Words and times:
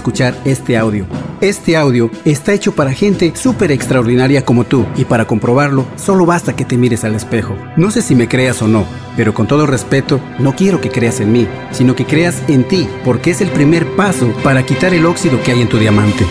escuchar 0.00 0.34
este 0.46 0.78
audio. 0.78 1.06
Este 1.42 1.76
audio 1.76 2.10
está 2.24 2.54
hecho 2.54 2.74
para 2.74 2.92
gente 2.92 3.32
súper 3.36 3.70
extraordinaria 3.70 4.44
como 4.44 4.64
tú 4.64 4.86
y 4.96 5.04
para 5.04 5.26
comprobarlo 5.26 5.86
solo 5.96 6.24
basta 6.24 6.56
que 6.56 6.64
te 6.64 6.78
mires 6.78 7.04
al 7.04 7.14
espejo. 7.14 7.54
No 7.76 7.90
sé 7.90 8.00
si 8.00 8.14
me 8.14 8.26
creas 8.26 8.62
o 8.62 8.68
no, 8.68 8.86
pero 9.16 9.34
con 9.34 9.46
todo 9.46 9.66
respeto, 9.66 10.20
no 10.38 10.56
quiero 10.56 10.80
que 10.80 10.88
creas 10.88 11.20
en 11.20 11.32
mí, 11.32 11.46
sino 11.70 11.94
que 11.94 12.06
creas 12.06 12.42
en 12.48 12.66
ti, 12.66 12.88
porque 13.04 13.30
es 13.30 13.42
el 13.42 13.50
primer 13.50 13.86
paso 13.94 14.32
para 14.42 14.64
quitar 14.64 14.94
el 14.94 15.04
óxido 15.04 15.42
que 15.42 15.52
hay 15.52 15.60
en 15.60 15.68
tu 15.68 15.76
diamante. 15.76 16.24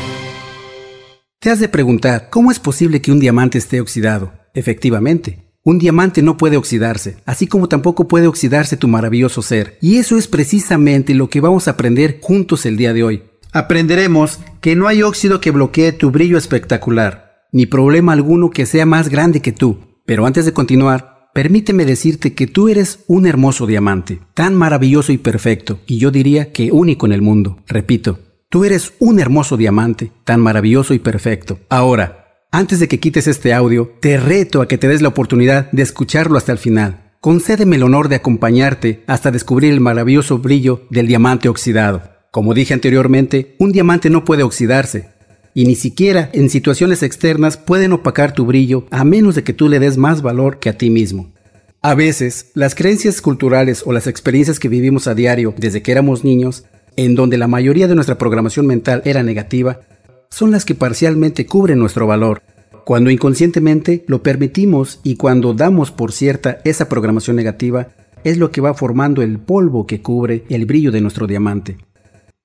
Te 1.40 1.52
has 1.52 1.60
de 1.60 1.70
preguntar, 1.70 2.30
¿cómo 2.32 2.52
es 2.52 2.60
posible 2.60 3.02
que 3.02 3.12
un 3.12 3.20
diamante 3.20 3.60
esté 3.60 3.80
oxidado? 3.82 4.34
Efectivamente, 4.56 5.50
un 5.64 5.78
diamante 5.78 6.22
no 6.24 6.38
puede 6.38 6.58
oxidarse, 6.58 7.18
así 7.26 7.46
como 7.46 7.70
tampoco 7.70 8.08
puede 8.08 8.28
oxidarse 8.28 8.78
tu 8.78 8.88
maravilloso 8.88 9.42
ser. 9.42 9.78
Y 9.82 9.98
eso 9.98 10.18
es 10.18 10.28
precisamente 10.28 11.14
lo 11.14 11.30
que 11.30 11.42
vamos 11.42 11.68
a 11.68 11.72
aprender 11.72 12.20
juntos 12.22 12.66
el 12.66 12.76
día 12.76 12.94
de 12.94 13.04
hoy. 13.04 13.29
Aprenderemos 13.52 14.40
que 14.62 14.76
no 14.76 14.88
hay 14.88 15.02
óxido 15.02 15.42
que 15.42 15.50
bloquee 15.50 15.92
tu 15.92 16.12
brillo 16.12 16.38
espectacular, 16.38 17.48
ni 17.52 17.66
problema 17.66 18.14
alguno 18.14 18.52
que 18.52 18.68
sea 18.68 18.86
más 18.86 19.10
grande 19.10 19.42
que 19.42 19.52
tú. 19.52 19.80
Pero 20.06 20.28
antes 20.28 20.46
de 20.46 20.54
continuar, 20.54 21.30
permíteme 21.34 21.86
decirte 21.86 22.36
que 22.36 22.46
tú 22.46 22.70
eres 22.70 23.00
un 23.08 23.26
hermoso 23.26 23.66
diamante, 23.66 24.20
tan 24.36 24.56
maravilloso 24.56 25.12
y 25.12 25.18
perfecto, 25.18 25.80
y 25.88 25.98
yo 25.98 26.12
diría 26.12 26.52
que 26.52 26.72
único 26.72 27.08
en 27.08 27.12
el 27.12 27.24
mundo. 27.24 27.58
Repito, 27.68 28.20
tú 28.50 28.66
eres 28.66 28.94
un 29.00 29.20
hermoso 29.20 29.58
diamante, 29.58 30.12
tan 30.26 30.42
maravilloso 30.42 30.94
y 30.94 31.00
perfecto. 31.00 31.60
Ahora, 31.70 32.46
antes 32.52 32.80
de 32.80 32.88
que 32.88 33.00
quites 33.00 33.28
este 33.28 33.54
audio, 33.54 33.94
te 34.00 34.18
reto 34.18 34.62
a 34.62 34.68
que 34.68 34.78
te 34.78 34.88
des 34.88 35.02
la 35.02 35.10
oportunidad 35.10 35.72
de 35.72 35.82
escucharlo 35.82 36.38
hasta 36.38 36.52
el 36.52 36.60
final. 36.60 37.14
Concédeme 37.20 37.78
el 37.78 37.84
honor 37.84 38.10
de 38.10 38.16
acompañarte 38.16 39.04
hasta 39.08 39.32
descubrir 39.32 39.74
el 39.74 39.82
maravilloso 39.82 40.38
brillo 40.38 40.84
del 40.92 41.08
diamante 41.08 41.50
oxidado. 41.50 42.19
Como 42.32 42.54
dije 42.54 42.74
anteriormente, 42.74 43.56
un 43.58 43.72
diamante 43.72 44.10
no 44.10 44.24
puede 44.24 44.44
oxidarse, 44.44 45.10
y 45.54 45.66
ni 45.66 45.76
siquiera 45.76 46.30
en 46.34 46.50
situaciones 46.50 47.02
externas 47.02 47.58
pueden 47.58 47.92
opacar 47.92 48.34
tu 48.34 48.46
brillo 48.46 48.86
a 48.92 49.04
menos 49.04 49.36
de 49.36 49.44
que 49.44 49.54
tú 49.54 49.68
le 49.68 49.80
des 49.80 49.98
más 49.98 50.22
valor 50.22 50.60
que 50.60 50.70
a 50.70 50.78
ti 50.78 50.90
mismo. 50.90 51.32
A 51.82 51.96
veces, 51.96 52.52
las 52.54 52.76
creencias 52.76 53.22
culturales 53.22 53.84
o 53.86 53.94
las 53.94 54.06
experiencias 54.06 54.60
que 54.60 54.70
vivimos 54.70 55.08
a 55.08 55.16
diario 55.16 55.56
desde 55.58 55.82
que 55.82 55.92
éramos 55.92 56.24
niños, 56.24 56.66
en 56.98 57.16
donde 57.16 57.38
la 57.38 57.48
mayoría 57.48 57.88
de 57.88 57.96
nuestra 57.96 58.18
programación 58.18 58.68
mental 58.68 59.02
era 59.06 59.24
negativa, 59.24 59.80
son 60.30 60.52
las 60.52 60.66
que 60.66 60.76
parcialmente 60.76 61.46
cubren 61.46 61.80
nuestro 61.80 62.06
valor, 62.06 62.44
cuando 62.86 63.10
inconscientemente 63.10 64.04
lo 64.08 64.22
permitimos 64.24 65.00
y 65.04 65.16
cuando 65.16 65.54
damos 65.54 65.92
por 65.92 66.12
cierta 66.12 66.60
esa 66.64 66.90
programación 66.90 67.36
negativa, 67.36 67.90
es 68.24 68.38
lo 68.38 68.52
que 68.52 68.62
va 68.62 68.74
formando 68.74 69.22
el 69.22 69.40
polvo 69.40 69.88
que 69.88 70.02
cubre 70.02 70.44
el 70.50 70.66
brillo 70.66 70.92
de 70.92 71.02
nuestro 71.02 71.28
diamante. 71.28 71.78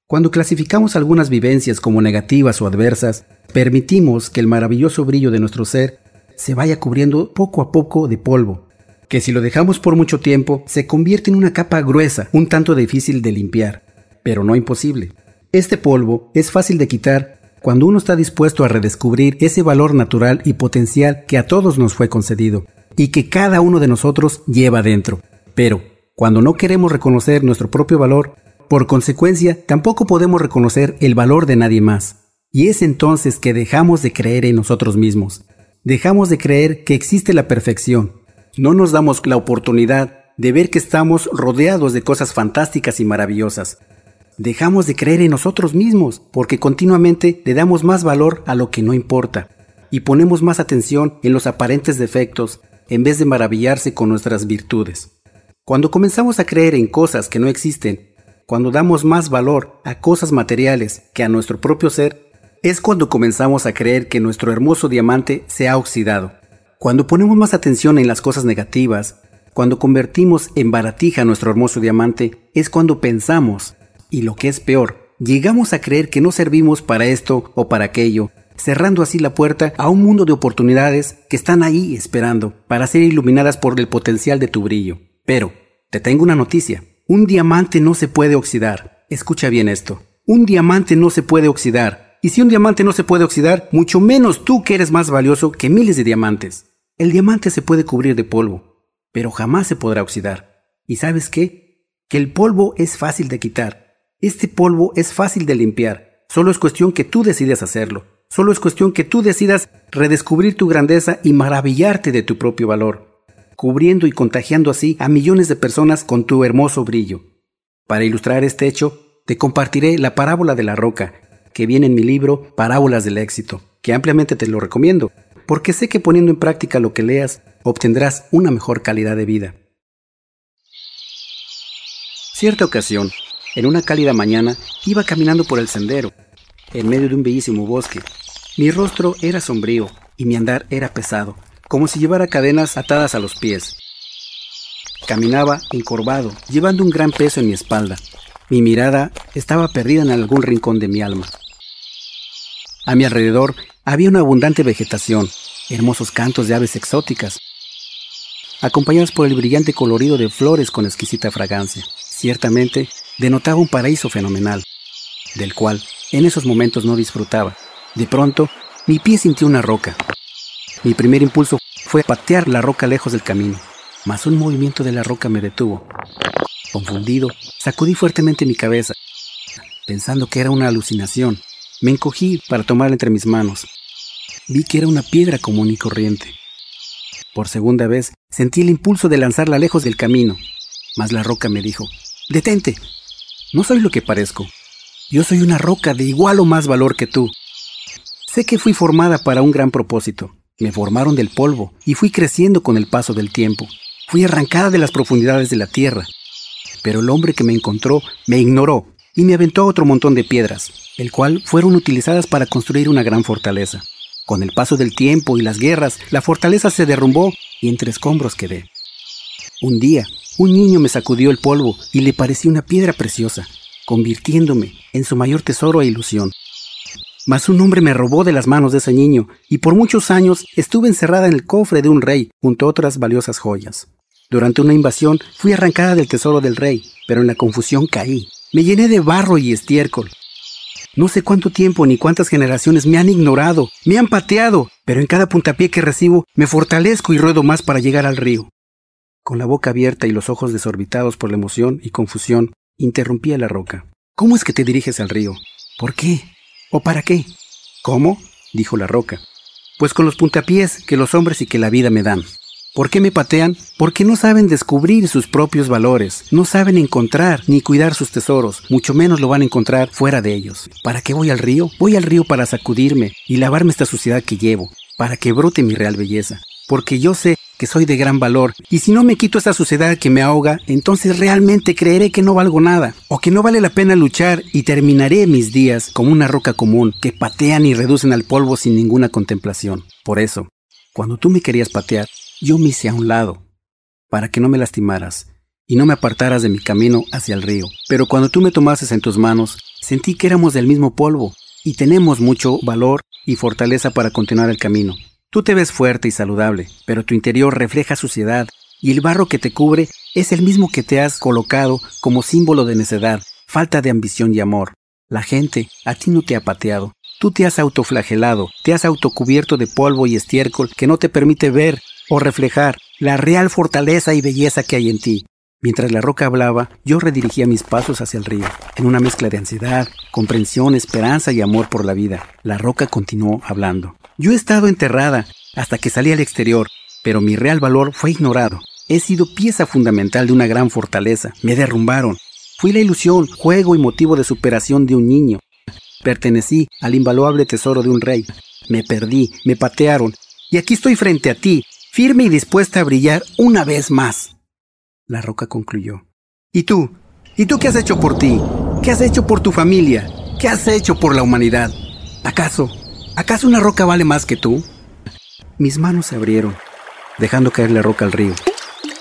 Cuando 0.06 0.30
clasificamos 0.30 0.96
algunas 0.96 1.30
vivencias 1.30 1.80
como 1.80 2.02
negativas 2.02 2.60
o 2.60 2.66
adversas, 2.66 3.24
permitimos 3.54 4.28
que 4.28 4.40
el 4.40 4.46
maravilloso 4.46 5.06
brillo 5.06 5.30
de 5.30 5.40
nuestro 5.40 5.64
ser 5.64 5.98
se 6.36 6.52
vaya 6.52 6.78
cubriendo 6.78 7.32
poco 7.32 7.62
a 7.62 7.72
poco 7.72 8.06
de 8.06 8.18
polvo, 8.18 8.68
que 9.08 9.22
si 9.22 9.32
lo 9.32 9.40
dejamos 9.40 9.78
por 9.78 9.96
mucho 9.96 10.20
tiempo 10.20 10.62
se 10.66 10.86
convierte 10.86 11.30
en 11.30 11.36
una 11.36 11.54
capa 11.54 11.80
gruesa, 11.80 12.28
un 12.32 12.50
tanto 12.50 12.74
difícil 12.74 13.22
de 13.22 13.32
limpiar, 13.32 13.82
pero 14.22 14.44
no 14.44 14.54
imposible. 14.54 15.12
Este 15.52 15.78
polvo 15.78 16.30
es 16.34 16.50
fácil 16.50 16.76
de 16.76 16.86
quitar 16.86 17.38
cuando 17.62 17.86
uno 17.86 17.96
está 17.96 18.14
dispuesto 18.14 18.62
a 18.62 18.68
redescubrir 18.68 19.38
ese 19.40 19.62
valor 19.62 19.94
natural 19.94 20.42
y 20.44 20.52
potencial 20.52 21.24
que 21.26 21.38
a 21.38 21.46
todos 21.46 21.78
nos 21.78 21.94
fue 21.94 22.10
concedido 22.10 22.66
y 22.94 23.08
que 23.08 23.30
cada 23.30 23.62
uno 23.62 23.80
de 23.80 23.88
nosotros 23.88 24.42
lleva 24.46 24.82
dentro. 24.82 25.20
Pero, 25.54 25.80
cuando 26.14 26.42
no 26.42 26.54
queremos 26.54 26.92
reconocer 26.92 27.42
nuestro 27.42 27.70
propio 27.70 27.98
valor, 27.98 28.34
por 28.68 28.86
consecuencia, 28.86 29.64
tampoco 29.66 30.06
podemos 30.06 30.40
reconocer 30.40 30.96
el 31.00 31.14
valor 31.14 31.46
de 31.46 31.56
nadie 31.56 31.80
más. 31.80 32.30
Y 32.50 32.68
es 32.68 32.82
entonces 32.82 33.38
que 33.38 33.52
dejamos 33.52 34.02
de 34.02 34.12
creer 34.12 34.44
en 34.44 34.56
nosotros 34.56 34.96
mismos. 34.96 35.44
Dejamos 35.82 36.28
de 36.28 36.38
creer 36.38 36.84
que 36.84 36.94
existe 36.94 37.34
la 37.34 37.48
perfección. 37.48 38.12
No 38.56 38.74
nos 38.74 38.92
damos 38.92 39.26
la 39.26 39.36
oportunidad 39.36 40.24
de 40.36 40.52
ver 40.52 40.70
que 40.70 40.78
estamos 40.78 41.28
rodeados 41.32 41.92
de 41.92 42.02
cosas 42.02 42.32
fantásticas 42.32 43.00
y 43.00 43.04
maravillosas, 43.04 43.78
dejamos 44.36 44.86
de 44.86 44.96
creer 44.96 45.20
en 45.20 45.30
nosotros 45.30 45.74
mismos 45.74 46.20
porque 46.32 46.58
continuamente 46.58 47.42
le 47.44 47.54
damos 47.54 47.84
más 47.84 48.04
valor 48.04 48.42
a 48.46 48.54
lo 48.54 48.70
que 48.70 48.82
no 48.82 48.94
importa 48.94 49.48
y 49.90 50.00
ponemos 50.00 50.42
más 50.42 50.58
atención 50.58 51.18
en 51.22 51.32
los 51.32 51.46
aparentes 51.46 51.98
defectos 51.98 52.60
en 52.88 53.04
vez 53.04 53.18
de 53.18 53.24
maravillarse 53.24 53.94
con 53.94 54.08
nuestras 54.08 54.46
virtudes. 54.46 55.20
Cuando 55.64 55.90
comenzamos 55.90 56.40
a 56.40 56.44
creer 56.44 56.74
en 56.74 56.88
cosas 56.88 57.28
que 57.28 57.38
no 57.38 57.48
existen, 57.48 58.13
cuando 58.46 58.70
damos 58.70 59.04
más 59.04 59.30
valor 59.30 59.80
a 59.84 60.00
cosas 60.00 60.32
materiales 60.32 61.04
que 61.14 61.24
a 61.24 61.28
nuestro 61.28 61.60
propio 61.60 61.90
ser, 61.90 62.30
es 62.62 62.80
cuando 62.80 63.08
comenzamos 63.08 63.66
a 63.66 63.74
creer 63.74 64.08
que 64.08 64.20
nuestro 64.20 64.52
hermoso 64.52 64.88
diamante 64.88 65.44
se 65.46 65.68
ha 65.68 65.76
oxidado. 65.76 66.32
Cuando 66.78 67.06
ponemos 67.06 67.36
más 67.36 67.54
atención 67.54 67.98
en 67.98 68.06
las 68.06 68.20
cosas 68.20 68.44
negativas, 68.44 69.20
cuando 69.52 69.78
convertimos 69.78 70.50
en 70.56 70.70
baratija 70.70 71.24
nuestro 71.24 71.50
hermoso 71.50 71.80
diamante, 71.80 72.50
es 72.54 72.70
cuando 72.70 73.00
pensamos 73.00 73.76
y 74.10 74.22
lo 74.22 74.34
que 74.34 74.48
es 74.48 74.60
peor, 74.60 75.14
llegamos 75.18 75.72
a 75.72 75.80
creer 75.80 76.10
que 76.10 76.20
no 76.20 76.32
servimos 76.32 76.82
para 76.82 77.06
esto 77.06 77.52
o 77.54 77.68
para 77.68 77.86
aquello, 77.86 78.30
cerrando 78.56 79.02
así 79.02 79.18
la 79.18 79.34
puerta 79.34 79.72
a 79.76 79.88
un 79.88 80.02
mundo 80.02 80.24
de 80.24 80.32
oportunidades 80.32 81.18
que 81.28 81.36
están 81.36 81.62
ahí 81.62 81.94
esperando 81.94 82.54
para 82.66 82.86
ser 82.86 83.02
iluminadas 83.02 83.56
por 83.56 83.78
el 83.78 83.88
potencial 83.88 84.38
de 84.38 84.48
tu 84.48 84.62
brillo. 84.62 84.98
Pero, 85.24 85.52
te 85.90 86.00
tengo 86.00 86.22
una 86.22 86.34
noticia, 86.34 86.82
un 87.06 87.26
diamante 87.26 87.80
no 87.80 87.94
se 87.94 88.08
puede 88.08 88.34
oxidar. 88.34 89.06
Escucha 89.10 89.48
bien 89.48 89.68
esto, 89.68 90.02
un 90.26 90.46
diamante 90.46 90.96
no 90.96 91.10
se 91.10 91.22
puede 91.22 91.48
oxidar. 91.48 92.18
Y 92.22 92.30
si 92.30 92.40
un 92.40 92.48
diamante 92.48 92.84
no 92.84 92.92
se 92.92 93.04
puede 93.04 93.24
oxidar, 93.24 93.68
mucho 93.70 94.00
menos 94.00 94.44
tú 94.44 94.62
que 94.62 94.74
eres 94.74 94.90
más 94.90 95.10
valioso 95.10 95.52
que 95.52 95.68
miles 95.68 95.96
de 95.96 96.04
diamantes. 96.04 96.66
El 96.96 97.12
diamante 97.12 97.50
se 97.50 97.62
puede 97.62 97.84
cubrir 97.84 98.16
de 98.16 98.24
polvo, 98.24 98.80
pero 99.12 99.30
jamás 99.30 99.66
se 99.66 99.76
podrá 99.76 100.02
oxidar. 100.02 100.64
¿Y 100.86 100.96
sabes 100.96 101.28
qué? 101.28 101.88
Que 102.08 102.16
el 102.16 102.32
polvo 102.32 102.74
es 102.78 102.96
fácil 102.96 103.28
de 103.28 103.38
quitar 103.38 103.84
este 104.26 104.48
polvo 104.48 104.94
es 104.96 105.12
fácil 105.12 105.44
de 105.44 105.54
limpiar, 105.54 106.24
solo 106.30 106.50
es 106.50 106.58
cuestión 106.58 106.92
que 106.92 107.04
tú 107.04 107.22
decidas 107.22 107.62
hacerlo, 107.62 108.06
solo 108.30 108.52
es 108.52 108.58
cuestión 108.58 108.92
que 108.92 109.04
tú 109.04 109.20
decidas 109.20 109.68
redescubrir 109.90 110.56
tu 110.56 110.66
grandeza 110.66 111.20
y 111.22 111.34
maravillarte 111.34 112.10
de 112.10 112.22
tu 112.22 112.38
propio 112.38 112.66
valor, 112.66 113.13
cubriendo 113.56 114.06
y 114.06 114.12
contagiando 114.12 114.70
así 114.70 114.96
a 115.00 115.08
millones 115.08 115.48
de 115.48 115.56
personas 115.56 116.04
con 116.04 116.24
tu 116.24 116.44
hermoso 116.44 116.84
brillo. 116.84 117.22
Para 117.86 118.04
ilustrar 118.04 118.44
este 118.44 118.66
hecho, 118.66 119.20
te 119.26 119.36
compartiré 119.36 119.98
la 119.98 120.14
parábola 120.14 120.54
de 120.54 120.62
la 120.62 120.76
roca, 120.76 121.14
que 121.52 121.66
viene 121.66 121.86
en 121.86 121.94
mi 121.94 122.02
libro 122.02 122.54
Parábolas 122.56 123.04
del 123.04 123.18
éxito, 123.18 123.62
que 123.82 123.94
ampliamente 123.94 124.36
te 124.36 124.46
lo 124.46 124.60
recomiendo, 124.60 125.12
porque 125.46 125.72
sé 125.72 125.88
que 125.88 126.00
poniendo 126.00 126.32
en 126.32 126.38
práctica 126.38 126.80
lo 126.80 126.92
que 126.92 127.02
leas, 127.02 127.42
obtendrás 127.62 128.26
una 128.30 128.50
mejor 128.50 128.82
calidad 128.82 129.16
de 129.16 129.24
vida. 129.24 129.54
Cierta 132.34 132.64
ocasión, 132.64 133.10
en 133.54 133.66
una 133.66 133.82
cálida 133.82 134.12
mañana 134.12 134.56
iba 134.84 135.04
caminando 135.04 135.44
por 135.44 135.58
el 135.58 135.68
sendero, 135.68 136.12
en 136.72 136.88
medio 136.88 137.08
de 137.08 137.14
un 137.14 137.22
bellísimo 137.22 137.66
bosque. 137.66 138.00
Mi 138.56 138.70
rostro 138.70 139.14
era 139.22 139.40
sombrío 139.40 139.88
y 140.16 140.24
mi 140.24 140.36
andar 140.36 140.66
era 140.70 140.92
pesado, 140.92 141.36
como 141.74 141.88
si 141.88 141.98
llevara 141.98 142.28
cadenas 142.28 142.76
atadas 142.76 143.16
a 143.16 143.18
los 143.18 143.34
pies. 143.34 143.74
Caminaba 145.08 145.60
encorvado, 145.72 146.32
llevando 146.48 146.84
un 146.84 146.90
gran 146.90 147.10
peso 147.10 147.40
en 147.40 147.48
mi 147.48 147.52
espalda. 147.52 147.96
Mi 148.48 148.62
mirada 148.62 149.10
estaba 149.34 149.66
perdida 149.66 150.02
en 150.02 150.12
algún 150.12 150.42
rincón 150.42 150.78
de 150.78 150.86
mi 150.86 151.02
alma. 151.02 151.28
A 152.86 152.94
mi 152.94 153.04
alrededor 153.04 153.56
había 153.84 154.08
una 154.08 154.20
abundante 154.20 154.62
vegetación, 154.62 155.28
hermosos 155.68 156.12
cantos 156.12 156.46
de 156.46 156.54
aves 156.54 156.76
exóticas, 156.76 157.40
acompañados 158.60 159.10
por 159.10 159.26
el 159.26 159.34
brillante 159.34 159.72
colorido 159.72 160.16
de 160.16 160.30
flores 160.30 160.70
con 160.70 160.86
exquisita 160.86 161.32
fragancia. 161.32 161.84
Ciertamente, 161.98 162.88
denotaba 163.18 163.58
un 163.58 163.66
paraíso 163.66 164.08
fenomenal, 164.08 164.62
del 165.34 165.54
cual 165.54 165.82
en 166.12 166.24
esos 166.24 166.46
momentos 166.46 166.84
no 166.84 166.94
disfrutaba. 166.94 167.56
De 167.96 168.06
pronto, 168.06 168.48
mi 168.86 169.00
pie 169.00 169.18
sintió 169.18 169.48
una 169.48 169.60
roca. 169.60 169.96
Mi 170.84 170.94
primer 170.94 171.22
impulso 171.22 171.58
fue 171.94 172.02
patear 172.02 172.48
la 172.48 172.60
roca 172.60 172.88
lejos 172.88 173.12
del 173.12 173.22
camino, 173.22 173.56
mas 174.04 174.26
un 174.26 174.36
movimiento 174.36 174.82
de 174.82 174.90
la 174.90 175.04
roca 175.04 175.28
me 175.28 175.40
detuvo. 175.40 175.86
Confundido, 176.72 177.28
sacudí 177.60 177.94
fuertemente 177.94 178.46
mi 178.46 178.56
cabeza, 178.56 178.94
pensando 179.86 180.26
que 180.26 180.40
era 180.40 180.50
una 180.50 180.66
alucinación. 180.66 181.40
Me 181.80 181.92
encogí 181.92 182.42
para 182.48 182.64
tomarla 182.64 182.94
entre 182.94 183.10
mis 183.10 183.26
manos. 183.26 183.68
Vi 184.48 184.64
que 184.64 184.78
era 184.78 184.88
una 184.88 185.02
piedra 185.04 185.38
común 185.38 185.70
y 185.70 185.76
corriente. 185.76 186.34
Por 187.32 187.46
segunda 187.46 187.86
vez, 187.86 188.12
sentí 188.28 188.62
el 188.62 188.70
impulso 188.70 189.08
de 189.08 189.18
lanzarla 189.18 189.60
lejos 189.60 189.84
del 189.84 189.96
camino, 189.96 190.36
mas 190.96 191.12
la 191.12 191.22
roca 191.22 191.48
me 191.48 191.62
dijo, 191.62 191.86
Detente, 192.28 192.74
no 193.52 193.62
soy 193.62 193.78
lo 193.78 193.90
que 193.90 194.02
parezco. 194.02 194.48
Yo 195.12 195.22
soy 195.22 195.42
una 195.42 195.58
roca 195.58 195.94
de 195.94 196.02
igual 196.02 196.40
o 196.40 196.44
más 196.44 196.66
valor 196.66 196.96
que 196.96 197.06
tú. 197.06 197.30
Sé 198.26 198.44
que 198.44 198.58
fui 198.58 198.72
formada 198.72 199.18
para 199.18 199.42
un 199.42 199.52
gran 199.52 199.70
propósito. 199.70 200.34
Me 200.60 200.70
formaron 200.70 201.16
del 201.16 201.30
polvo 201.30 201.72
y 201.84 201.94
fui 201.94 202.10
creciendo 202.10 202.62
con 202.62 202.76
el 202.76 202.86
paso 202.86 203.12
del 203.12 203.32
tiempo. 203.32 203.66
Fui 204.06 204.22
arrancada 204.22 204.70
de 204.70 204.78
las 204.78 204.92
profundidades 204.92 205.50
de 205.50 205.56
la 205.56 205.66
tierra. 205.66 206.06
Pero 206.82 207.00
el 207.00 207.10
hombre 207.10 207.34
que 207.34 207.42
me 207.42 207.52
encontró 207.52 208.02
me 208.28 208.38
ignoró 208.38 208.86
y 209.16 209.24
me 209.24 209.34
aventó 209.34 209.66
otro 209.66 209.84
montón 209.84 210.14
de 210.14 210.22
piedras, 210.22 210.72
el 210.96 211.10
cual 211.10 211.42
fueron 211.44 211.74
utilizadas 211.74 212.28
para 212.28 212.46
construir 212.46 212.88
una 212.88 213.02
gran 213.02 213.24
fortaleza. 213.24 213.82
Con 214.26 214.42
el 214.42 214.52
paso 214.52 214.76
del 214.76 214.94
tiempo 214.94 215.36
y 215.36 215.42
las 215.42 215.58
guerras, 215.58 215.98
la 216.10 216.22
fortaleza 216.22 216.70
se 216.70 216.86
derrumbó 216.86 217.32
y 217.60 217.68
entre 217.68 217.90
escombros 217.90 218.36
quedé. 218.36 218.70
Un 219.60 219.80
día, 219.80 220.06
un 220.38 220.52
niño 220.52 220.78
me 220.78 220.88
sacudió 220.88 221.30
el 221.30 221.38
polvo 221.38 221.76
y 221.92 222.00
le 222.00 222.12
pareció 222.12 222.48
una 222.50 222.64
piedra 222.64 222.92
preciosa, 222.92 223.46
convirtiéndome 223.86 224.72
en 224.92 225.04
su 225.04 225.16
mayor 225.16 225.42
tesoro 225.42 225.82
e 225.82 225.86
ilusión. 225.86 226.30
Mas 227.26 227.48
un 227.48 227.60
hombre 227.60 227.80
me 227.80 227.94
robó 227.94 228.22
de 228.22 228.32
las 228.32 228.46
manos 228.46 228.72
de 228.72 228.78
ese 228.78 228.92
niño 228.92 229.28
y 229.48 229.58
por 229.58 229.74
muchos 229.74 230.10
años 230.10 230.44
estuve 230.56 230.88
encerrada 230.88 231.26
en 231.26 231.32
el 231.32 231.46
cofre 231.46 231.80
de 231.80 231.88
un 231.88 232.02
rey 232.02 232.30
junto 232.42 232.66
a 232.66 232.68
otras 232.68 232.98
valiosas 232.98 233.38
joyas. 233.38 233.88
Durante 234.30 234.60
una 234.60 234.74
invasión 234.74 235.18
fui 235.38 235.52
arrancada 235.52 235.94
del 235.94 236.08
tesoro 236.08 236.40
del 236.40 236.56
rey, 236.56 236.82
pero 237.06 237.22
en 237.22 237.26
la 237.26 237.34
confusión 237.34 237.86
caí. 237.86 238.28
Me 238.52 238.64
llené 238.64 238.88
de 238.88 239.00
barro 239.00 239.38
y 239.38 239.52
estiércol. 239.52 240.10
No 240.96 241.08
sé 241.08 241.22
cuánto 241.22 241.50
tiempo 241.50 241.86
ni 241.86 241.98
cuántas 241.98 242.28
generaciones 242.28 242.86
me 242.86 242.98
han 242.98 243.08
ignorado, 243.08 243.68
me 243.84 243.98
han 243.98 244.06
pateado, 244.06 244.70
pero 244.84 245.00
en 245.00 245.06
cada 245.06 245.28
puntapié 245.28 245.70
que 245.70 245.80
recibo 245.80 246.24
me 246.34 246.46
fortalezco 246.46 247.12
y 247.12 247.18
ruedo 247.18 247.42
más 247.42 247.62
para 247.62 247.80
llegar 247.80 248.06
al 248.06 248.16
río. 248.16 248.48
Con 249.22 249.38
la 249.38 249.46
boca 249.46 249.70
abierta 249.70 250.06
y 250.06 250.12
los 250.12 250.28
ojos 250.28 250.52
desorbitados 250.52 251.16
por 251.16 251.30
la 251.30 251.36
emoción 251.36 251.80
y 251.82 251.90
confusión, 251.90 252.52
interrumpí 252.76 253.32
a 253.32 253.38
la 253.38 253.48
roca. 253.48 253.86
¿Cómo 254.14 254.36
es 254.36 254.44
que 254.44 254.52
te 254.52 254.64
diriges 254.64 255.00
al 255.00 255.08
río? 255.08 255.34
¿Por 255.78 255.94
qué? 255.94 256.33
¿O 256.74 256.80
para 256.80 257.02
qué? 257.02 257.24
¿Cómo? 257.84 258.20
dijo 258.52 258.76
la 258.76 258.88
roca. 258.88 259.20
Pues 259.78 259.94
con 259.94 260.06
los 260.06 260.16
puntapiés 260.16 260.82
que 260.82 260.96
los 260.96 261.14
hombres 261.14 261.40
y 261.40 261.46
que 261.46 261.60
la 261.60 261.70
vida 261.70 261.88
me 261.88 262.02
dan. 262.02 262.24
¿Por 262.74 262.90
qué 262.90 263.00
me 263.00 263.12
patean? 263.12 263.56
Porque 263.78 264.04
no 264.04 264.16
saben 264.16 264.48
descubrir 264.48 265.06
sus 265.06 265.28
propios 265.28 265.68
valores, 265.68 266.24
no 266.32 266.44
saben 266.44 266.76
encontrar 266.76 267.44
ni 267.46 267.60
cuidar 267.60 267.94
sus 267.94 268.10
tesoros, 268.10 268.64
mucho 268.70 268.92
menos 268.92 269.20
lo 269.20 269.28
van 269.28 269.42
a 269.42 269.44
encontrar 269.44 269.88
fuera 269.92 270.20
de 270.20 270.34
ellos. 270.34 270.68
¿Para 270.82 271.00
qué 271.00 271.14
voy 271.14 271.30
al 271.30 271.38
río? 271.38 271.70
Voy 271.78 271.94
al 271.94 272.02
río 272.02 272.24
para 272.24 272.44
sacudirme 272.44 273.12
y 273.28 273.36
lavarme 273.36 273.70
esta 273.70 273.86
suciedad 273.86 274.24
que 274.24 274.36
llevo, 274.36 274.72
para 274.96 275.16
que 275.16 275.30
brote 275.30 275.62
mi 275.62 275.76
real 275.76 275.94
belleza, 275.94 276.40
porque 276.66 276.98
yo 276.98 277.14
sé 277.14 277.36
que 277.58 277.66
soy 277.66 277.84
de 277.84 277.96
gran 277.96 278.18
valor, 278.18 278.54
y 278.70 278.80
si 278.80 278.92
no 278.92 279.04
me 279.04 279.16
quito 279.16 279.38
esta 279.38 279.52
suciedad 279.52 279.98
que 279.98 280.10
me 280.10 280.22
ahoga, 280.22 280.58
entonces 280.66 281.18
realmente 281.18 281.74
creeré 281.74 282.10
que 282.10 282.22
no 282.22 282.34
valgo 282.34 282.60
nada, 282.60 282.94
o 283.08 283.18
que 283.18 283.30
no 283.30 283.42
vale 283.42 283.60
la 283.60 283.70
pena 283.70 283.96
luchar 283.96 284.42
y 284.52 284.64
terminaré 284.64 285.26
mis 285.26 285.52
días 285.52 285.90
como 285.92 286.12
una 286.12 286.28
roca 286.28 286.54
común 286.54 286.94
que 287.00 287.12
patean 287.12 287.66
y 287.66 287.74
reducen 287.74 288.12
al 288.12 288.24
polvo 288.24 288.56
sin 288.56 288.74
ninguna 288.74 289.08
contemplación. 289.08 289.84
Por 290.04 290.18
eso, 290.18 290.48
cuando 290.92 291.16
tú 291.16 291.30
me 291.30 291.40
querías 291.40 291.70
patear, 291.70 292.06
yo 292.40 292.58
me 292.58 292.68
hice 292.68 292.88
a 292.88 292.94
un 292.94 293.08
lado, 293.08 293.42
para 294.08 294.30
que 294.30 294.40
no 294.40 294.48
me 294.48 294.58
lastimaras 294.58 295.28
y 295.66 295.76
no 295.76 295.86
me 295.86 295.94
apartaras 295.94 296.42
de 296.42 296.48
mi 296.48 296.58
camino 296.58 297.04
hacia 297.12 297.34
el 297.34 297.42
río. 297.42 297.66
Pero 297.88 298.06
cuando 298.06 298.28
tú 298.28 298.40
me 298.40 298.50
tomases 298.50 298.92
en 298.92 299.00
tus 299.00 299.18
manos, 299.18 299.58
sentí 299.80 300.14
que 300.14 300.26
éramos 300.26 300.52
del 300.52 300.66
mismo 300.66 300.94
polvo 300.94 301.34
y 301.64 301.74
tenemos 301.74 302.20
mucho 302.20 302.58
valor 302.62 303.00
y 303.26 303.36
fortaleza 303.36 303.90
para 303.90 304.10
continuar 304.10 304.50
el 304.50 304.58
camino. 304.58 304.94
Tú 305.34 305.42
te 305.42 305.54
ves 305.54 305.72
fuerte 305.72 306.06
y 306.06 306.12
saludable, 306.12 306.68
pero 306.86 307.02
tu 307.02 307.12
interior 307.12 307.58
refleja 307.58 307.96
suciedad 307.96 308.46
y 308.80 308.92
el 308.92 309.00
barro 309.00 309.26
que 309.26 309.40
te 309.40 309.52
cubre 309.52 309.88
es 310.14 310.30
el 310.30 310.42
mismo 310.42 310.68
que 310.68 310.84
te 310.84 311.00
has 311.00 311.18
colocado 311.18 311.80
como 312.00 312.22
símbolo 312.22 312.64
de 312.64 312.76
necedad, 312.76 313.20
falta 313.48 313.82
de 313.82 313.90
ambición 313.90 314.32
y 314.32 314.38
amor. 314.38 314.74
La 315.08 315.22
gente 315.22 315.68
a 315.84 315.96
ti 315.96 316.12
no 316.12 316.22
te 316.22 316.36
ha 316.36 316.40
pateado. 316.40 316.92
Tú 317.18 317.32
te 317.32 317.46
has 317.46 317.58
autoflagelado, 317.58 318.48
te 318.62 318.74
has 318.74 318.84
autocubierto 318.84 319.56
de 319.56 319.66
polvo 319.66 320.06
y 320.06 320.14
estiércol 320.14 320.70
que 320.76 320.86
no 320.86 320.98
te 320.98 321.08
permite 321.08 321.50
ver 321.50 321.82
o 322.10 322.20
reflejar 322.20 322.76
la 323.00 323.16
real 323.16 323.50
fortaleza 323.50 324.14
y 324.14 324.20
belleza 324.20 324.62
que 324.62 324.76
hay 324.76 324.88
en 324.88 325.00
ti. 325.00 325.26
Mientras 325.64 325.90
la 325.92 326.02
roca 326.02 326.26
hablaba, 326.26 326.68
yo 326.84 327.00
redirigía 327.00 327.46
mis 327.46 327.62
pasos 327.62 328.02
hacia 328.02 328.18
el 328.18 328.26
río, 328.26 328.44
en 328.76 328.84
una 328.84 329.00
mezcla 329.00 329.30
de 329.30 329.38
ansiedad, 329.38 329.88
comprensión, 330.10 330.74
esperanza 330.74 331.32
y 331.32 331.40
amor 331.40 331.70
por 331.70 331.86
la 331.86 331.94
vida. 331.94 332.28
La 332.42 332.58
roca 332.58 332.86
continuó 332.86 333.40
hablando. 333.46 333.96
Yo 334.18 334.32
he 334.32 334.34
estado 334.34 334.68
enterrada 334.68 335.26
hasta 335.56 335.78
que 335.78 335.88
salí 335.88 336.12
al 336.12 336.20
exterior, 336.20 336.68
pero 337.02 337.22
mi 337.22 337.34
real 337.34 337.60
valor 337.60 337.94
fue 337.94 338.10
ignorado. 338.10 338.60
He 338.90 339.00
sido 339.00 339.34
pieza 339.34 339.64
fundamental 339.64 340.26
de 340.26 340.34
una 340.34 340.46
gran 340.46 340.68
fortaleza. 340.68 341.32
Me 341.42 341.56
derrumbaron. 341.56 342.18
Fui 342.58 342.70
la 342.70 342.80
ilusión, 342.80 343.26
juego 343.26 343.74
y 343.74 343.78
motivo 343.78 344.16
de 344.16 344.24
superación 344.24 344.84
de 344.84 344.96
un 344.96 345.08
niño. 345.08 345.40
Pertenecí 346.02 346.68
al 346.82 346.94
invaluable 346.94 347.46
tesoro 347.46 347.82
de 347.82 347.88
un 347.88 348.02
rey. 348.02 348.26
Me 348.68 348.84
perdí, 348.84 349.32
me 349.46 349.56
patearon. 349.56 350.12
Y 350.50 350.58
aquí 350.58 350.74
estoy 350.74 350.94
frente 350.94 351.30
a 351.30 351.34
ti, 351.34 351.64
firme 351.90 352.24
y 352.24 352.28
dispuesta 352.28 352.80
a 352.80 352.84
brillar 352.84 353.22
una 353.38 353.64
vez 353.64 353.90
más. 353.90 354.33
La 355.06 355.20
roca 355.20 355.46
concluyó. 355.46 356.06
¿Y 356.50 356.62
tú? 356.62 356.96
¿Y 357.36 357.44
tú 357.44 357.58
qué 357.58 357.68
has 357.68 357.76
hecho 357.76 358.00
por 358.00 358.16
ti? 358.16 358.40
¿Qué 358.82 358.90
has 358.90 359.02
hecho 359.02 359.26
por 359.26 359.40
tu 359.40 359.52
familia? 359.52 360.08
¿Qué 360.40 360.48
has 360.48 360.66
hecho 360.66 360.98
por 360.98 361.14
la 361.14 361.22
humanidad? 361.22 361.70
¿Acaso? 362.24 362.70
¿Acaso 363.14 363.46
una 363.46 363.60
roca 363.60 363.84
vale 363.84 364.04
más 364.04 364.24
que 364.24 364.36
tú? 364.36 364.64
Mis 365.58 365.76
manos 365.76 366.06
se 366.06 366.16
abrieron, 366.16 366.56
dejando 367.18 367.50
caer 367.50 367.70
la 367.70 367.82
roca 367.82 368.06
al 368.06 368.12
río. 368.12 368.32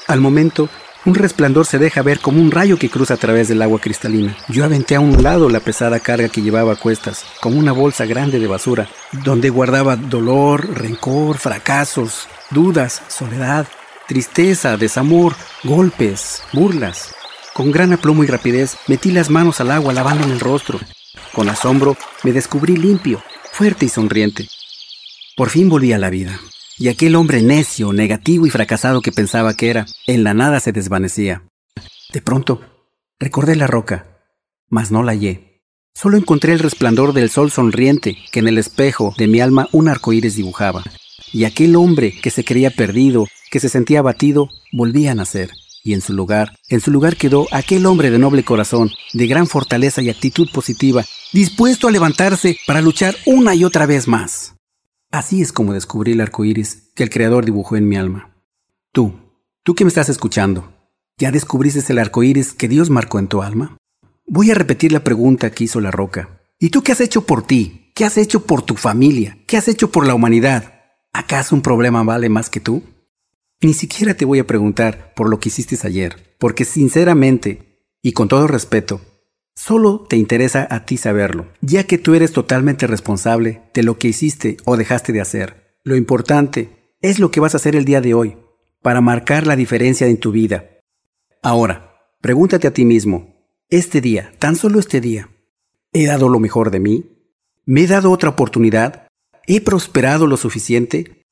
Al 0.10 0.20
momento, 0.20 0.68
un 1.06 1.16
resplandor 1.16 1.66
se 1.66 1.80
deja 1.80 2.02
ver 2.02 2.20
como 2.20 2.42
un 2.42 2.52
rayo 2.52 2.78
que 2.78 2.90
cruza 2.90 3.14
a 3.14 3.18
través 3.18 3.48
del 3.48 3.62
agua 3.62 3.80
cristalina. 3.80 4.36
Yo 4.50 4.66
aventé 4.66 4.96
a 4.96 5.00
un 5.00 5.24
lado 5.24 5.48
la 5.48 5.62
pesada 5.62 6.02
carga 6.02 6.28
que 6.28 6.42
llevaba 6.42 6.74
a 6.74 6.78
cuestas, 6.80 7.24
como 7.40 7.58
una 7.58 7.72
bolsa 7.72 8.06
grande 8.06 8.40
de 8.40 8.48
basura, 8.48 8.90
donde 9.24 9.50
guardaba 9.50 9.96
dolor, 9.96 10.68
rencor, 10.78 11.38
fracasos, 11.38 12.28
dudas, 12.52 13.02
soledad, 13.08 13.68
tristeza, 14.08 14.78
desamor, 14.78 15.36
golpes, 15.64 16.44
burlas. 16.54 17.14
Con 17.54 17.72
gran 17.72 17.94
aplomo 17.94 18.24
y 18.24 18.28
rapidez 18.28 18.78
metí 18.88 19.12
las 19.12 19.30
manos 19.30 19.62
al 19.62 19.72
agua 19.72 19.94
lavándome 19.94 20.34
el 20.34 20.40
rostro. 20.40 20.80
Con 21.34 21.50
asombro 21.50 21.98
me 22.24 22.32
descubrí 22.32 22.76
limpio, 22.76 23.22
fuerte 23.52 23.86
y 23.86 23.90
sonriente. 23.90 24.48
Por 25.36 25.50
fin 25.50 25.70
volví 25.70 25.94
a 25.94 26.00
la 26.00 26.10
vida. 26.10 26.40
Y 26.78 26.88
aquel 26.88 27.16
hombre 27.16 27.42
necio, 27.42 27.94
negativo 27.94 28.48
y 28.48 28.50
fracasado 28.50 29.02
que 29.02 29.12
pensaba 29.12 29.56
que 29.56 29.70
era, 29.70 29.86
en 30.08 30.24
la 30.24 30.34
nada 30.34 30.60
se 30.60 30.72
desvanecía. 30.72 31.44
De 32.12 32.22
pronto, 32.22 32.62
recordé 33.20 33.56
la 33.56 33.68
roca, 33.68 34.20
mas 34.70 34.92
no 34.92 35.04
la 35.04 35.12
hallé. 35.12 35.62
Solo 35.94 36.18
encontré 36.18 36.54
el 36.54 36.60
resplandor 36.60 37.14
del 37.14 37.30
sol 37.30 37.52
sonriente 37.52 38.18
que 38.32 38.40
en 38.40 38.48
el 38.48 38.58
espejo 38.58 39.14
de 39.18 39.28
mi 39.28 39.40
alma 39.40 39.70
un 39.72 39.88
arco 39.88 40.14
iris 40.14 40.36
dibujaba. 40.36 40.84
Y 41.32 41.46
aquel 41.46 41.76
hombre 41.76 42.20
que 42.20 42.32
se 42.32 42.44
creía 42.44 42.72
perdido, 42.72 43.28
que 43.54 43.60
se 43.60 43.70
sentía 43.70 44.00
abatido, 44.00 44.50
volvía 44.72 45.12
a 45.12 45.16
nacer, 45.16 45.52
y 45.84 45.94
en 45.94 46.02
su 46.02 46.12
lugar, 46.14 46.58
en 46.70 46.82
su 46.82 46.90
lugar 46.90 47.18
quedó 47.18 47.46
aquel 47.52 47.86
hombre 47.86 48.10
de 48.10 48.18
noble 48.18 48.44
corazón, 48.44 48.90
de 49.14 49.28
gran 49.28 49.46
fortaleza 49.46 50.02
y 50.02 50.10
actitud 50.10 50.50
positiva, 50.52 51.06
dispuesto 51.34 51.88
a 51.88 51.92
levantarse 51.92 52.58
para 52.66 52.82
luchar 52.82 53.16
una 53.28 53.54
y 53.54 53.64
otra 53.64 53.86
vez 53.86 54.08
más. 54.08 54.56
Así 55.12 55.44
es 55.44 55.54
como 55.54 55.72
descubrí 55.72 56.14
el 56.14 56.22
arco 56.22 56.44
iris 56.44 56.90
que 56.96 57.04
el 57.04 57.12
Creador 57.12 57.46
dibujó 57.46 57.78
en 57.78 57.88
mi 57.88 57.96
alma. 57.96 58.36
Tú, 58.92 59.14
tú 59.62 59.76
que 59.76 59.84
me 59.84 59.90
estás 59.90 60.10
escuchando, 60.10 60.74
¿ya 61.20 61.30
descubriste 61.30 61.94
el 61.94 62.00
arco 62.00 62.24
iris 62.24 62.54
que 62.54 62.68
Dios 62.68 62.90
marcó 62.90 63.20
en 63.20 63.28
tu 63.28 63.44
alma? 63.44 63.78
Voy 64.26 64.50
a 64.50 64.56
repetir 64.56 64.92
la 64.92 65.04
pregunta 65.04 65.52
que 65.52 65.66
hizo 65.66 65.80
la 65.80 65.92
roca. 65.92 66.42
¿Y 66.58 66.72
tú 66.72 66.82
qué 66.82 66.94
has 66.94 67.02
hecho 67.02 67.28
por 67.28 67.46
ti? 67.46 67.92
¿Qué 67.94 68.04
has 68.04 68.18
hecho 68.18 68.48
por 68.48 68.64
tu 68.64 68.74
familia? 68.74 69.38
¿Qué 69.46 69.58
has 69.58 69.68
hecho 69.68 69.92
por 69.92 70.08
la 70.08 70.16
humanidad? 70.16 70.74
¿Acaso 71.14 71.54
un 71.54 71.62
problema 71.62 72.02
vale 72.02 72.30
más 72.30 72.50
que 72.50 72.60
tú? 72.60 72.82
Ni 73.64 73.74
siquiera 73.74 74.14
te 74.14 74.26
voy 74.26 74.40
a 74.40 74.46
preguntar 74.46 75.14
por 75.16 75.30
lo 75.30 75.40
que 75.40 75.48
hiciste 75.48 75.78
ayer, 75.88 76.36
porque 76.38 76.66
sinceramente 76.66 77.80
y 78.02 78.12
con 78.12 78.28
todo 78.28 78.46
respeto, 78.46 79.00
solo 79.56 80.06
te 80.10 80.18
interesa 80.18 80.68
a 80.70 80.84
ti 80.84 80.98
saberlo, 80.98 81.48
ya 81.62 81.86
que 81.86 81.98
tú 81.98 82.14
eres 82.14 82.34
totalmente 82.34 82.88
responsable 82.88 83.62
de 83.74 83.84
lo 83.84 83.98
que 83.98 84.10
hiciste 84.10 84.58
o 84.66 84.76
dejaste 84.76 85.14
de 85.14 85.22
hacer. 85.22 85.78
Lo 85.86 85.96
importante 85.96 86.96
es 87.02 87.20
lo 87.20 87.32
que 87.32 87.40
vas 87.40 87.54
a 87.54 87.58
hacer 87.58 87.78
el 87.78 87.86
día 87.86 88.02
de 88.02 88.14
hoy, 88.14 88.36
para 88.82 89.00
marcar 89.00 89.48
la 89.48 89.56
diferencia 89.56 90.08
en 90.08 90.18
tu 90.18 90.34
vida. 90.34 90.82
Ahora, 91.42 91.96
pregúntate 92.20 92.68
a 92.68 92.74
ti 92.74 92.84
mismo, 92.84 93.48
este 93.70 94.02
día, 94.02 94.34
tan 94.40 94.58
solo 94.58 94.78
este 94.78 95.00
día, 95.00 95.30
¿he 95.94 96.06
dado 96.06 96.28
lo 96.28 96.42
mejor 96.42 96.70
de 96.70 96.82
mí? 96.82 97.06
¿Me 97.66 97.84
he 97.84 97.88
dado 97.88 98.12
otra 98.12 98.32
oportunidad? 98.32 99.08
¿He 99.48 99.62
prosperado 99.62 100.28
lo 100.28 100.36
suficiente? 100.36 101.24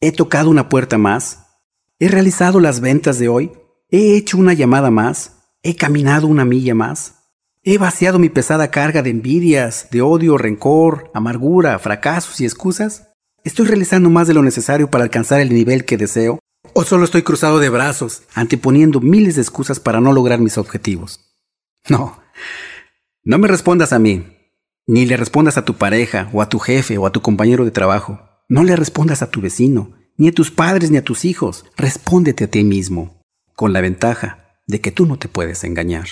¿He 0.00 0.10
tocado 0.10 0.50
una 0.50 0.68
puerta 0.68 0.98
más? 0.98 1.45
¿He 1.98 2.08
realizado 2.08 2.60
las 2.60 2.80
ventas 2.80 3.18
de 3.18 3.28
hoy? 3.28 3.52
¿He 3.88 4.18
hecho 4.18 4.36
una 4.36 4.52
llamada 4.52 4.90
más? 4.90 5.38
¿He 5.62 5.76
caminado 5.76 6.26
una 6.26 6.44
milla 6.44 6.74
más? 6.74 7.30
¿He 7.62 7.78
vaciado 7.78 8.18
mi 8.18 8.28
pesada 8.28 8.70
carga 8.70 9.02
de 9.02 9.08
envidias, 9.08 9.88
de 9.90 10.02
odio, 10.02 10.36
rencor, 10.36 11.10
amargura, 11.14 11.78
fracasos 11.78 12.38
y 12.42 12.44
excusas? 12.44 13.14
¿Estoy 13.44 13.66
realizando 13.66 14.10
más 14.10 14.28
de 14.28 14.34
lo 14.34 14.42
necesario 14.42 14.90
para 14.90 15.04
alcanzar 15.04 15.40
el 15.40 15.54
nivel 15.54 15.86
que 15.86 15.96
deseo? 15.96 16.38
¿O 16.74 16.84
solo 16.84 17.06
estoy 17.06 17.22
cruzado 17.22 17.60
de 17.60 17.70
brazos, 17.70 18.24
anteponiendo 18.34 19.00
miles 19.00 19.36
de 19.36 19.42
excusas 19.42 19.80
para 19.80 20.02
no 20.02 20.12
lograr 20.12 20.38
mis 20.38 20.58
objetivos? 20.58 21.20
No, 21.88 22.20
no 23.24 23.38
me 23.38 23.48
respondas 23.48 23.94
a 23.94 23.98
mí, 23.98 24.36
ni 24.86 25.06
le 25.06 25.16
respondas 25.16 25.56
a 25.56 25.64
tu 25.64 25.74
pareja, 25.74 26.28
o 26.34 26.42
a 26.42 26.50
tu 26.50 26.58
jefe, 26.58 26.98
o 26.98 27.06
a 27.06 27.12
tu 27.12 27.22
compañero 27.22 27.64
de 27.64 27.70
trabajo. 27.70 28.20
No 28.50 28.64
le 28.64 28.76
respondas 28.76 29.22
a 29.22 29.30
tu 29.30 29.40
vecino, 29.40 29.96
ni 30.16 30.28
a 30.28 30.32
tus 30.32 30.50
padres 30.50 30.90
ni 30.90 30.98
a 30.98 31.04
tus 31.04 31.24
hijos. 31.24 31.64
Respóndete 31.76 32.44
a 32.44 32.50
ti 32.50 32.64
mismo, 32.64 33.20
con 33.54 33.72
la 33.72 33.80
ventaja 33.80 34.58
de 34.66 34.80
que 34.80 34.90
tú 34.90 35.06
no 35.06 35.18
te 35.18 35.28
puedes 35.28 35.64
engañar. 35.64 36.06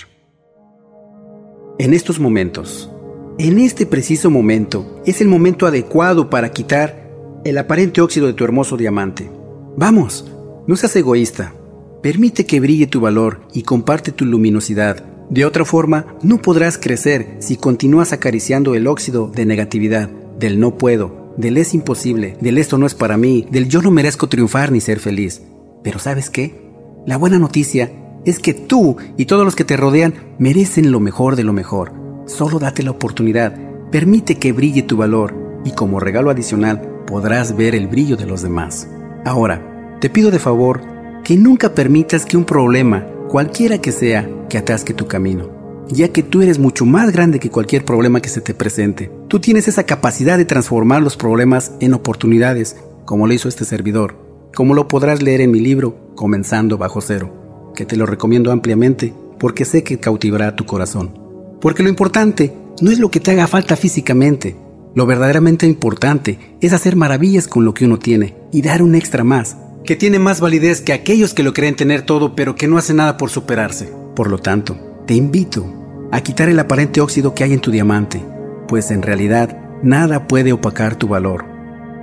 En 1.77 1.93
estos 1.93 2.19
momentos, 2.19 2.89
en 3.37 3.59
este 3.59 3.85
preciso 3.85 4.29
momento, 4.29 5.01
es 5.05 5.19
el 5.19 5.27
momento 5.27 5.67
adecuado 5.67 6.29
para 6.29 6.51
quitar 6.51 7.11
el 7.43 7.57
aparente 7.57 7.99
óxido 8.01 8.27
de 8.27 8.33
tu 8.33 8.45
hermoso 8.45 8.77
diamante. 8.77 9.29
Vamos, 9.75 10.31
no 10.67 10.75
seas 10.77 10.95
egoísta. 10.95 11.53
Permite 12.01 12.45
que 12.45 12.59
brille 12.59 12.87
tu 12.87 13.01
valor 13.01 13.41
y 13.53 13.63
comparte 13.63 14.11
tu 14.11 14.25
luminosidad. 14.25 15.03
De 15.29 15.43
otra 15.43 15.65
forma, 15.65 16.15
no 16.21 16.41
podrás 16.41 16.77
crecer 16.77 17.35
si 17.39 17.57
continúas 17.57 18.13
acariciando 18.13 18.73
el 18.73 18.87
óxido 18.87 19.27
de 19.27 19.45
negatividad, 19.45 20.09
del 20.39 20.59
no 20.59 20.77
puedo, 20.77 21.24
del 21.37 21.57
es 21.57 21.73
imposible, 21.73 22.37
del 22.41 22.57
esto 22.57 22.77
no 22.77 22.85
es 22.85 22.95
para 22.95 23.17
mí, 23.17 23.47
del 23.51 23.67
yo 23.67 23.81
no 23.81 23.91
merezco 23.91 24.27
triunfar 24.27 24.71
ni 24.71 24.81
ser 24.81 24.99
feliz. 24.99 25.41
Pero 25.83 25.99
¿sabes 25.99 26.29
qué? 26.29 26.65
La 27.05 27.17
buena 27.17 27.39
noticia 27.39 27.91
es 28.25 28.39
que 28.39 28.53
tú 28.53 28.97
y 29.17 29.25
todos 29.25 29.45
los 29.45 29.55
que 29.55 29.63
te 29.63 29.77
rodean 29.77 30.13
merecen 30.39 30.91
lo 30.91 30.99
mejor 30.99 31.35
de 31.35 31.43
lo 31.43 31.53
mejor. 31.53 31.93
Solo 32.25 32.57
date 32.59 32.83
la 32.83 32.91
oportunidad, 32.91 33.55
permite 33.91 34.35
que 34.35 34.51
brille 34.51 34.81
tu 34.81 34.97
valor 34.97 35.61
y 35.63 35.71
como 35.71 35.99
regalo 35.99 36.31
adicional 36.31 36.81
podrás 37.05 37.55
ver 37.55 37.75
el 37.75 37.87
brillo 37.87 38.17
de 38.17 38.25
los 38.25 38.41
demás. 38.41 38.87
Ahora, 39.25 39.97
te 40.01 40.09
pido 40.09 40.31
de 40.31 40.39
favor 40.39 40.81
que 41.23 41.37
nunca 41.37 41.73
permitas 41.73 42.25
que 42.25 42.37
un 42.37 42.45
problema, 42.45 43.05
cualquiera 43.29 43.79
que 43.79 43.91
sea, 43.91 44.29
que 44.49 44.57
atasque 44.57 44.93
tu 44.93 45.07
camino, 45.07 45.49
ya 45.89 46.09
que 46.09 46.23
tú 46.23 46.41
eres 46.41 46.59
mucho 46.59 46.85
más 46.85 47.11
grande 47.11 47.39
que 47.39 47.49
cualquier 47.49 47.85
problema 47.85 48.21
que 48.21 48.29
se 48.29 48.41
te 48.41 48.53
presente. 48.53 49.11
Tú 49.27 49.39
tienes 49.39 49.67
esa 49.67 49.83
capacidad 49.83 50.37
de 50.37 50.45
transformar 50.45 51.01
los 51.01 51.17
problemas 51.17 51.71
en 51.79 51.93
oportunidades, 51.93 52.75
como 53.05 53.27
lo 53.27 53.33
hizo 53.33 53.49
este 53.49 53.65
servidor, 53.65 54.15
como 54.55 54.73
lo 54.73 54.87
podrás 54.87 55.21
leer 55.21 55.41
en 55.41 55.51
mi 55.51 55.59
libro 55.59 56.13
Comenzando 56.15 56.77
bajo 56.77 57.01
cero, 57.01 57.73
que 57.75 57.85
te 57.85 57.97
lo 57.97 58.05
recomiendo 58.05 58.51
ampliamente 58.51 59.13
porque 59.39 59.65
sé 59.65 59.83
que 59.83 59.99
cautivará 59.99 60.55
tu 60.55 60.65
corazón. 60.65 61.19
Porque 61.59 61.83
lo 61.83 61.89
importante 61.89 62.53
no 62.81 62.89
es 62.89 62.99
lo 62.99 63.11
que 63.11 63.19
te 63.19 63.31
haga 63.31 63.47
falta 63.47 63.75
físicamente, 63.75 64.55
lo 64.95 65.05
verdaderamente 65.05 65.67
importante 65.67 66.39
es 66.61 66.71
hacer 66.71 66.95
maravillas 66.95 67.49
con 67.49 67.65
lo 67.65 67.73
que 67.73 67.83
uno 67.83 67.99
tiene 67.99 68.37
y 68.53 68.61
dar 68.61 68.81
un 68.81 68.95
extra 68.95 69.25
más, 69.25 69.57
que 69.83 69.97
tiene 69.97 70.19
más 70.19 70.39
validez 70.39 70.79
que 70.79 70.93
aquellos 70.93 71.33
que 71.33 71.43
lo 71.43 71.51
creen 71.51 71.75
tener 71.75 72.03
todo 72.03 72.33
pero 72.33 72.55
que 72.55 72.69
no 72.69 72.77
hacen 72.77 72.95
nada 72.95 73.17
por 73.17 73.29
superarse. 73.29 73.91
Por 74.15 74.29
lo 74.29 74.37
tanto, 74.37 74.77
te 75.05 75.13
invito 75.13 76.09
a 76.11 76.21
quitar 76.21 76.49
el 76.49 76.59
aparente 76.59 77.01
óxido 77.01 77.35
que 77.35 77.43
hay 77.43 77.53
en 77.53 77.59
tu 77.59 77.71
diamante, 77.71 78.23
pues 78.67 78.89
en 78.91 79.01
realidad 79.01 79.57
nada 79.83 80.27
puede 80.27 80.51
opacar 80.51 80.95
tu 80.95 81.07
valor. 81.07 81.45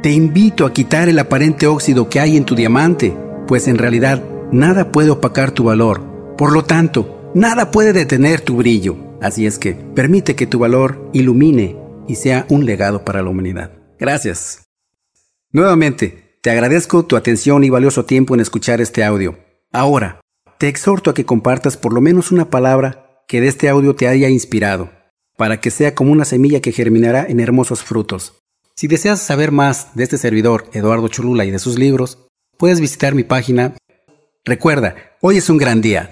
Te 0.02 0.10
invito 0.10 0.66
a 0.66 0.72
quitar 0.72 1.08
el 1.08 1.18
aparente 1.18 1.66
óxido 1.66 2.08
que 2.08 2.20
hay 2.20 2.36
en 2.36 2.44
tu 2.44 2.54
diamante, 2.54 3.16
pues 3.46 3.68
en 3.68 3.78
realidad 3.78 4.22
nada 4.52 4.92
puede 4.92 5.10
opacar 5.10 5.50
tu 5.50 5.64
valor. 5.64 6.02
Por 6.36 6.52
lo 6.52 6.64
tanto, 6.64 7.30
nada 7.34 7.70
puede 7.70 7.92
detener 7.92 8.40
tu 8.40 8.56
brillo. 8.56 8.96
Así 9.20 9.46
es 9.46 9.58
que 9.58 9.74
permite 9.74 10.34
que 10.34 10.46
tu 10.46 10.58
valor 10.58 11.10
ilumine 11.12 11.76
y 12.08 12.16
sea 12.16 12.46
un 12.50 12.66
legado 12.66 13.04
para 13.04 13.22
la 13.22 13.30
humanidad. 13.30 13.72
Gracias. 13.98 14.64
Nuevamente, 15.50 16.38
te 16.42 16.50
agradezco 16.50 17.04
tu 17.04 17.16
atención 17.16 17.62
y 17.62 17.70
valioso 17.70 18.04
tiempo 18.04 18.34
en 18.34 18.40
escuchar 18.40 18.80
este 18.80 19.04
audio. 19.04 19.38
Ahora, 19.70 20.21
te 20.62 20.68
exhorto 20.68 21.10
a 21.10 21.14
que 21.14 21.26
compartas 21.26 21.76
por 21.76 21.92
lo 21.92 22.00
menos 22.00 22.30
una 22.30 22.48
palabra 22.48 23.24
que 23.26 23.40
de 23.40 23.48
este 23.48 23.68
audio 23.68 23.96
te 23.96 24.06
haya 24.06 24.28
inspirado, 24.28 24.92
para 25.36 25.60
que 25.60 25.72
sea 25.72 25.96
como 25.96 26.12
una 26.12 26.24
semilla 26.24 26.60
que 26.60 26.70
germinará 26.70 27.26
en 27.28 27.40
hermosos 27.40 27.82
frutos. 27.82 28.34
Si 28.76 28.86
deseas 28.86 29.20
saber 29.20 29.50
más 29.50 29.88
de 29.96 30.04
este 30.04 30.18
servidor, 30.18 30.70
Eduardo 30.72 31.08
Cholula, 31.08 31.44
y 31.44 31.50
de 31.50 31.58
sus 31.58 31.80
libros, 31.80 32.28
puedes 32.58 32.80
visitar 32.80 33.16
mi 33.16 33.24
página. 33.24 33.74
Recuerda, 34.44 34.94
hoy 35.20 35.38
es 35.38 35.50
un 35.50 35.58
gran 35.58 35.80
día. 35.80 36.10